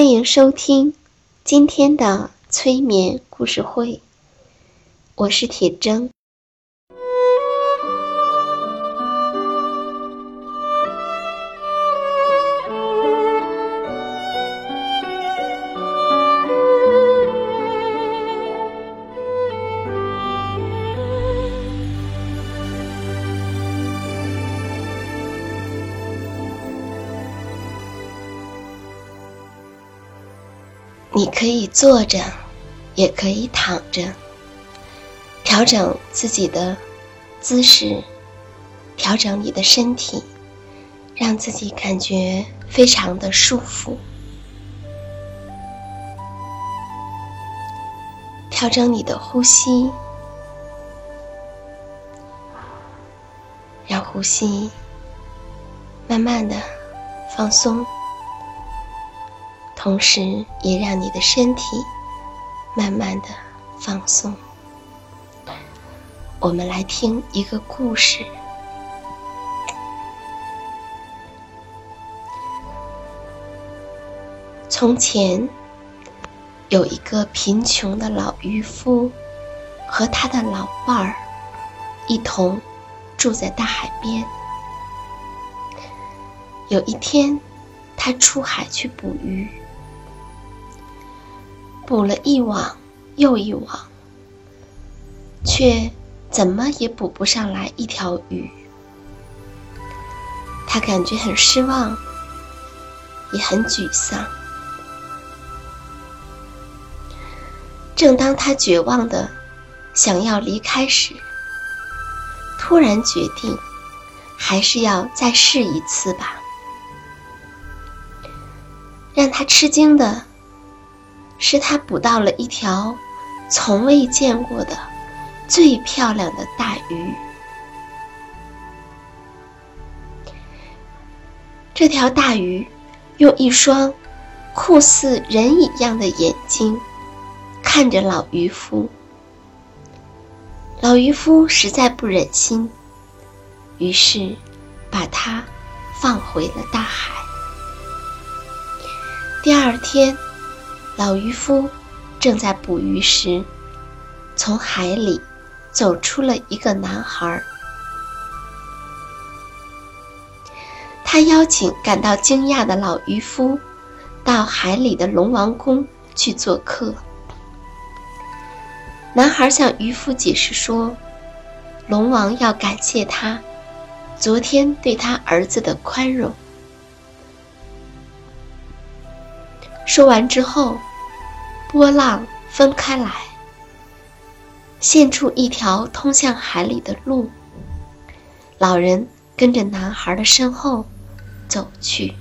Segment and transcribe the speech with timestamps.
[0.00, 0.94] 欢迎收听
[1.44, 4.00] 今天的催眠故事会，
[5.14, 6.08] 我是铁铮。
[31.20, 32.18] 你可以坐着，
[32.94, 34.02] 也可以躺着，
[35.44, 36.74] 调整自己的
[37.42, 38.02] 姿势，
[38.96, 40.24] 调整你的身体，
[41.14, 43.98] 让自己感觉非常的舒服。
[48.48, 49.90] 调整你的呼吸，
[53.86, 54.70] 让呼吸
[56.08, 56.56] 慢慢的
[57.36, 57.84] 放松。
[59.82, 61.62] 同时，也让你的身体
[62.76, 63.28] 慢慢的
[63.78, 64.36] 放松。
[66.38, 68.22] 我们来听一个故事。
[74.68, 75.48] 从前，
[76.68, 79.10] 有一个贫穷的老渔夫
[79.88, 81.16] 和他的老伴儿
[82.06, 82.60] 一同
[83.16, 84.22] 住在大海边。
[86.68, 87.40] 有一天，
[87.96, 89.48] 他出海去捕鱼。
[91.90, 92.76] 捕了一网
[93.16, 93.80] 又一网，
[95.44, 95.90] 却
[96.30, 98.48] 怎么也捕不上来一条鱼。
[100.68, 101.98] 他感觉很失望，
[103.32, 104.24] 也很沮丧。
[107.96, 109.28] 正当他绝望的
[109.92, 111.12] 想要离开时，
[112.56, 113.58] 突然决定
[114.38, 116.40] 还是要再试一次吧。
[119.12, 120.29] 让他吃惊的。
[121.40, 122.94] 是他捕到了一条
[123.50, 124.78] 从未见过的
[125.48, 127.14] 最漂亮的大鱼。
[131.74, 132.64] 这条大鱼
[133.16, 133.92] 用一双
[134.54, 136.78] 酷似人一样的眼睛
[137.62, 138.88] 看着老渔夫。
[140.82, 142.70] 老渔夫实在不忍心，
[143.78, 144.36] 于是
[144.90, 145.42] 把它
[146.00, 147.12] 放回了大海。
[149.42, 150.16] 第二天。
[151.00, 151.66] 老渔夫
[152.18, 153.42] 正在捕鱼时，
[154.36, 155.18] 从海里
[155.72, 157.42] 走出了一个男孩。
[161.02, 163.58] 他邀请感到惊讶的老渔夫
[164.22, 166.94] 到海里的龙王宫去做客。
[169.14, 170.94] 男孩向渔夫解释说
[171.88, 173.40] ：“龙王要感谢他
[174.18, 176.30] 昨天对他儿子的宽容。”
[179.88, 180.76] 说完之后。
[181.72, 183.12] 波浪分开来，
[184.80, 187.30] 现出一条通向海里的路。
[188.58, 189.06] 老人
[189.36, 190.84] 跟着男孩的身后
[191.46, 192.12] 走去。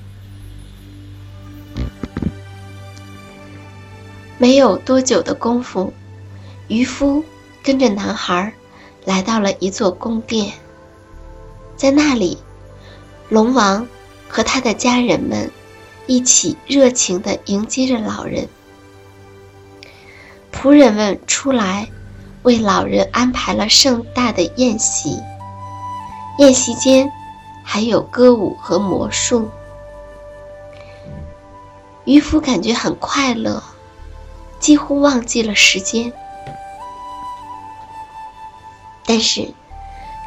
[4.38, 5.92] 没有多久的功夫，
[6.68, 7.24] 渔夫
[7.64, 8.54] 跟着男孩
[9.04, 10.54] 来到了一座宫殿。
[11.76, 12.38] 在那里，
[13.30, 13.88] 龙王
[14.28, 15.50] 和他的家人们
[16.06, 18.48] 一起热情地迎接着老人。
[20.52, 21.90] 仆人们出来，
[22.44, 25.20] 为老人安排了盛大的宴席。
[26.38, 27.12] 宴席间
[27.64, 29.50] 还有歌舞和魔术。
[32.06, 33.62] 渔夫感觉很快乐，
[34.60, 36.12] 几乎忘记了时间。
[39.06, 39.54] 但是，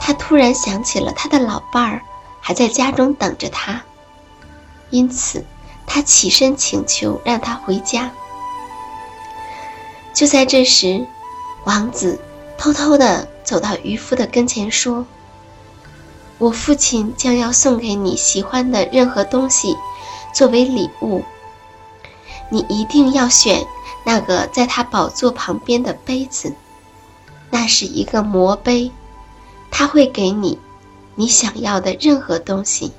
[0.00, 2.02] 他突然想起了他的老伴儿
[2.40, 3.82] 还在家中等着他，
[4.90, 5.44] 因此
[5.86, 8.10] 他起身请求让他回家。
[10.14, 11.06] 就在这时，
[11.64, 12.20] 王子
[12.58, 15.06] 偷偷地走到渔夫的跟前说
[16.38, 19.76] ：“我父亲将要送给你喜欢的任何东西，
[20.34, 21.24] 作为礼物。
[22.50, 23.64] 你一定要选
[24.04, 26.54] 那个在他宝座旁边的杯子，
[27.50, 28.92] 那是一个魔杯，
[29.70, 30.58] 他会给你
[31.14, 32.92] 你想要的任何东西。”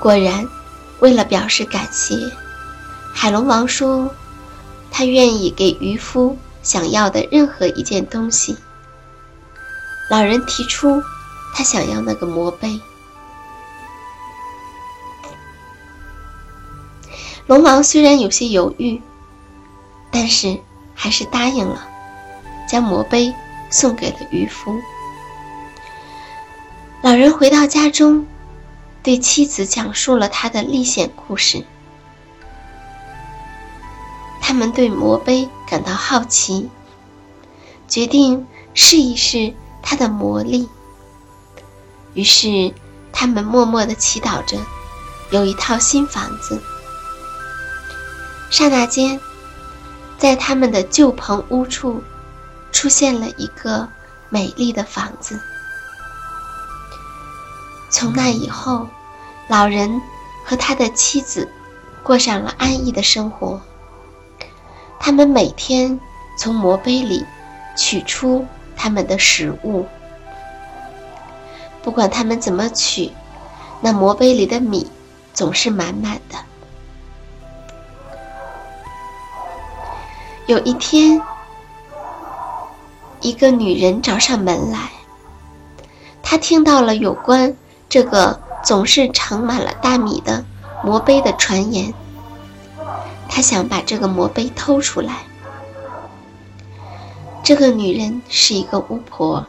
[0.00, 0.46] 果然，
[1.00, 2.16] 为了表示感谢，
[3.14, 4.10] 海龙王说。
[4.96, 8.56] 他愿意给渔夫想要的任何一件东西。
[10.08, 11.02] 老人提出，
[11.52, 12.80] 他想要那个魔杯。
[17.46, 19.02] 龙王虽然有些犹豫，
[20.12, 20.60] 但是
[20.94, 21.88] 还是答应了，
[22.68, 23.34] 将魔杯
[23.70, 24.80] 送给了渔夫。
[27.02, 28.24] 老人回到家中，
[29.02, 31.64] 对妻子讲述了他的历险故事。
[34.46, 36.68] 他们对魔杯感到好奇，
[37.88, 40.68] 决定试一试它的魔力。
[42.12, 42.74] 于是，
[43.10, 44.58] 他们默默地祈祷着，
[45.30, 46.62] 有一套新房子。
[48.50, 49.18] 刹那间，
[50.18, 52.02] 在他们的旧棚屋处，
[52.70, 53.88] 出现了一个
[54.28, 55.40] 美丽的房子。
[57.88, 58.86] 从那以后，
[59.48, 60.02] 老人
[60.44, 61.50] 和他的妻子
[62.02, 63.58] 过上了安逸的生活。
[64.98, 66.00] 他们每天
[66.38, 67.24] 从魔杯里
[67.76, 68.46] 取出
[68.76, 69.86] 他们的食物，
[71.82, 73.12] 不管他们怎么取，
[73.80, 74.90] 那魔杯里的米
[75.32, 76.38] 总是满满的。
[80.46, 81.20] 有一天，
[83.20, 84.90] 一个女人找上门来，
[86.22, 87.56] 她听到了有关
[87.88, 90.44] 这个总是盛满了大米的
[90.82, 91.94] 魔杯的传言。
[93.28, 95.24] 他想把这个魔杯偷出来。
[97.42, 99.46] 这个女人是一个巫婆，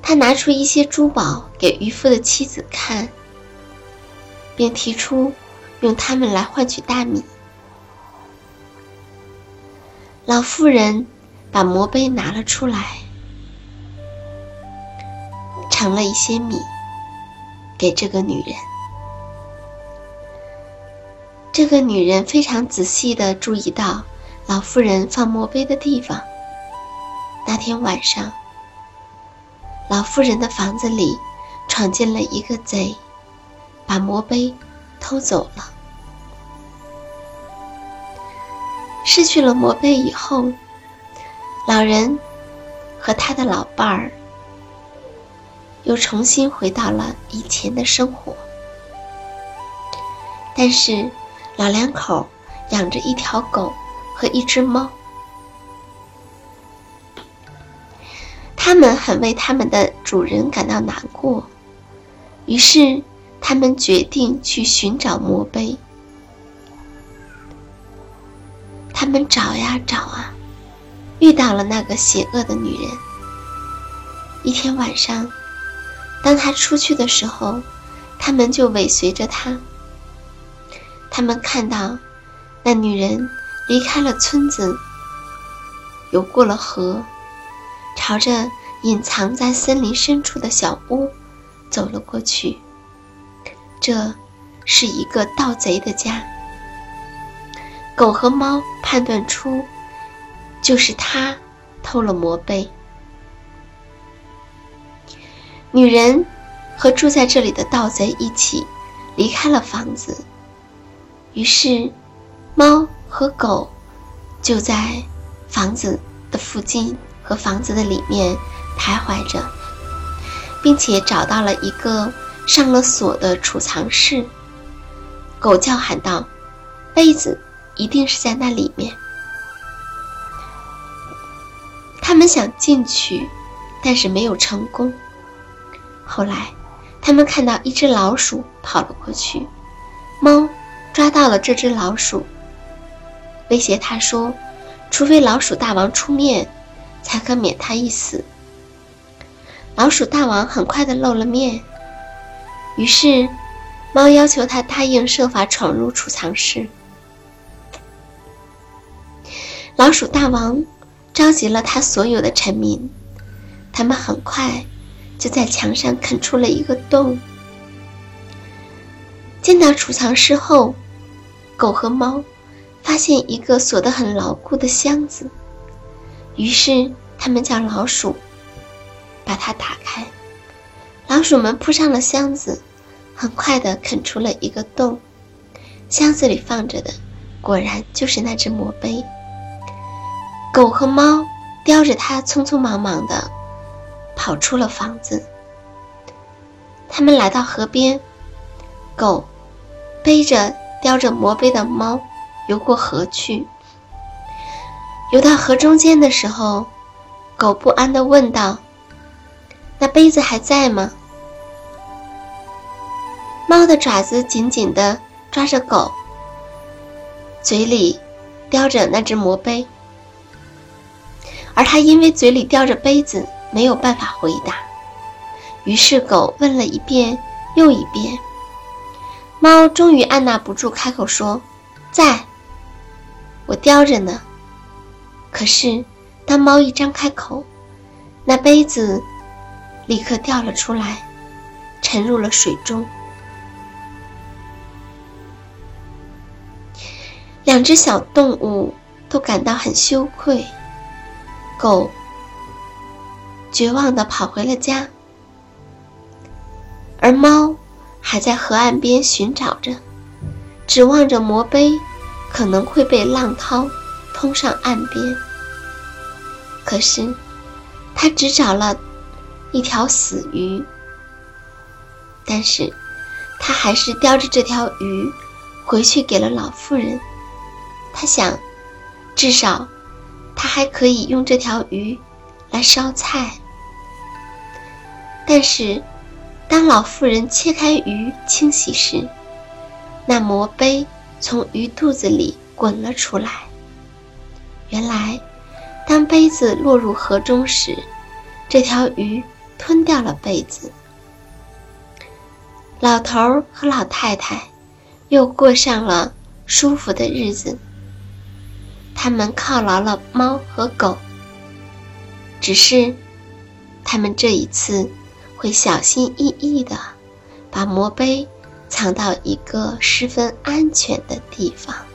[0.00, 3.08] 她拿出一些珠宝给渔夫的妻子看，
[4.54, 5.32] 并提出
[5.80, 7.24] 用它们来换取大米。
[10.24, 11.06] 老妇人
[11.50, 12.98] 把魔杯拿了出来，
[15.70, 16.60] 盛了一些米
[17.78, 18.54] 给这个女人。
[21.58, 24.04] 这个女人非常仔细地注意到
[24.46, 26.22] 老妇人放魔杯的地方。
[27.48, 28.32] 那天晚上，
[29.90, 31.18] 老妇人的房子里
[31.68, 32.94] 闯进了一个贼，
[33.86, 34.54] 把魔杯
[35.00, 35.68] 偷走了。
[39.04, 40.52] 失去了魔杯以后，
[41.66, 42.20] 老人
[43.00, 44.12] 和他的老伴儿
[45.82, 48.36] 又重新回到了以前的生活，
[50.54, 51.10] 但是。
[51.58, 52.24] 老两口
[52.70, 53.74] 养着一条狗
[54.14, 54.88] 和一只猫，
[58.56, 61.44] 他们很为他们的主人感到难过，
[62.46, 63.02] 于是
[63.40, 65.76] 他们决定去寻找魔杯。
[68.94, 70.32] 他们找呀找啊，
[71.18, 72.90] 遇到了那个邪恶的女人。
[74.44, 75.28] 一天晚上，
[76.22, 77.60] 当她出去的时候，
[78.16, 79.58] 他们就尾随着她。
[81.10, 81.98] 他们看到
[82.62, 83.28] 那女人
[83.68, 84.76] 离开了村子，
[86.12, 87.02] 游过了河，
[87.96, 88.30] 朝着
[88.82, 91.10] 隐藏在森林深处的小屋
[91.70, 92.58] 走了过去。
[93.80, 94.14] 这
[94.64, 96.22] 是一个盗贼的家。
[97.96, 99.64] 狗和猫判断出，
[100.62, 101.36] 就是他
[101.82, 102.70] 偷了魔杯。
[105.72, 106.24] 女人
[106.78, 108.64] 和住在这里的盗贼一起
[109.16, 110.24] 离开了房子。
[111.38, 111.92] 于是，
[112.56, 113.70] 猫和狗
[114.42, 115.04] 就在
[115.46, 116.00] 房子
[116.32, 118.36] 的附近和房子的里面
[118.76, 119.48] 徘徊着，
[120.64, 122.12] 并且找到了一个
[122.44, 124.26] 上了锁的储藏室。
[125.38, 126.26] 狗叫喊道
[126.92, 127.40] ：“杯子
[127.76, 128.96] 一定是在那里面。”
[132.02, 133.28] 他们想进去，
[133.84, 134.92] 但是没有成功。
[136.04, 136.52] 后来，
[137.00, 139.46] 他们看到一只老鼠跑了过去，
[140.20, 140.48] 猫。
[140.98, 142.26] 抓到了这只老鼠，
[143.50, 144.34] 威胁他说
[144.90, 146.48] ：“除非老鼠大王出面，
[147.04, 148.24] 才可免他一死。”
[149.76, 151.60] 老鼠大王很快的露了面，
[152.76, 153.28] 于是
[153.92, 156.66] 猫要求他答应设法闯入储藏室。
[159.76, 160.64] 老鼠大王
[161.14, 162.90] 召集了他所有的臣民，
[163.72, 164.64] 他们很快
[165.16, 167.16] 就在墙上啃出了一个洞。
[169.40, 170.74] 进到储藏室后，
[171.58, 172.22] 狗和猫
[172.84, 175.28] 发现一个锁得很牢固的箱子，
[176.36, 178.14] 于是他们叫老鼠
[179.24, 180.06] 把它打开。
[181.08, 182.62] 老鼠们扑上了箱子，
[183.16, 185.00] 很快的啃出了一个洞。
[185.88, 186.92] 箱子里放着的，
[187.40, 189.04] 果然就是那只魔杯。
[190.54, 191.26] 狗和猫
[191.64, 193.28] 叼着它，匆匆忙忙的
[194.14, 195.26] 跑出了房子。
[196.88, 197.98] 他们来到河边，
[198.94, 199.26] 狗
[200.04, 202.00] 背着叼着魔杯的猫
[202.48, 203.46] 游过河去。
[205.12, 206.66] 游到河中间的时候，
[207.36, 208.58] 狗不安的问道
[209.78, 210.90] ：“那杯子还在吗？”
[213.48, 215.90] 猫的爪子紧紧的抓着狗，
[217.42, 217.98] 嘴里
[218.50, 219.66] 叼着那只魔杯，
[221.54, 224.56] 而它因为嘴里叼着杯子，没有办法回答。
[225.64, 227.18] 于是狗问了一遍
[227.56, 228.18] 又一遍，
[229.40, 231.40] 猫终于按捺不住，开口说
[231.92, 232.24] ：“在，
[233.46, 234.20] 我叼着呢。”
[235.30, 235.84] 可是
[236.26, 237.44] 当猫一张开口，
[238.24, 239.02] 那杯子
[239.86, 241.06] 立刻掉了出来，
[241.82, 242.84] 沉入了水中。
[247.44, 248.74] 两只小动物
[249.08, 250.44] 都感到很羞愧，
[251.58, 251.90] 狗
[253.52, 254.86] 绝望地跑回了家，
[257.00, 257.54] 而猫
[258.00, 259.76] 还在河岸边寻找着，
[260.66, 261.72] 指望着魔杯
[262.32, 263.68] 可能会被浪涛
[264.14, 265.16] 冲上岸边。
[266.64, 267.14] 可是，
[267.94, 268.76] 他只找了
[269.52, 270.62] 一条死鱼，
[272.24, 272.72] 但是，
[273.40, 275.12] 他还是叼着这条鱼
[275.64, 277.00] 回去给了老妇人。
[277.94, 278.38] 他想，
[279.16, 279.66] 至少
[280.36, 281.98] 他还可以用这条鱼
[282.50, 283.32] 来烧菜。
[285.26, 285.82] 但是，
[286.48, 289.06] 当老妇人切开鱼清洗时，
[290.06, 290.86] 那魔杯
[291.20, 293.30] 从鱼肚子里滚了出来。
[294.70, 295.20] 原来，
[295.86, 297.76] 当杯子落入河中时，
[298.48, 299.22] 这条鱼
[299.58, 300.72] 吞掉了杯子。
[302.80, 304.40] 老头和老太太
[305.08, 306.12] 又过上了
[306.46, 307.58] 舒服的日子。
[308.94, 310.96] 他们犒劳了猫和狗，
[312.40, 312.94] 只是
[313.84, 314.90] 他们这一次
[315.38, 316.76] 会小心翼翼地
[317.48, 318.26] 把魔杯
[318.68, 321.87] 藏到一个十分安全的地方。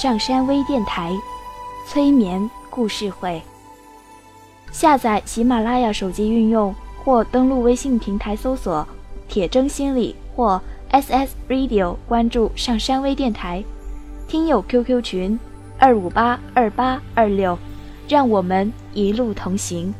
[0.00, 1.12] 上山微电台，
[1.84, 3.42] 催眠故事会。
[4.70, 8.86] 下载喜马拉雅手机应用，或登录微信平台搜索
[9.26, 10.62] “铁铮心理”或
[10.92, 13.64] “SS Radio”，关注上山微电台。
[14.28, 15.36] 听友 QQ 群：
[15.80, 17.58] 二五八二八二六，
[18.06, 19.92] 让我们一路同行。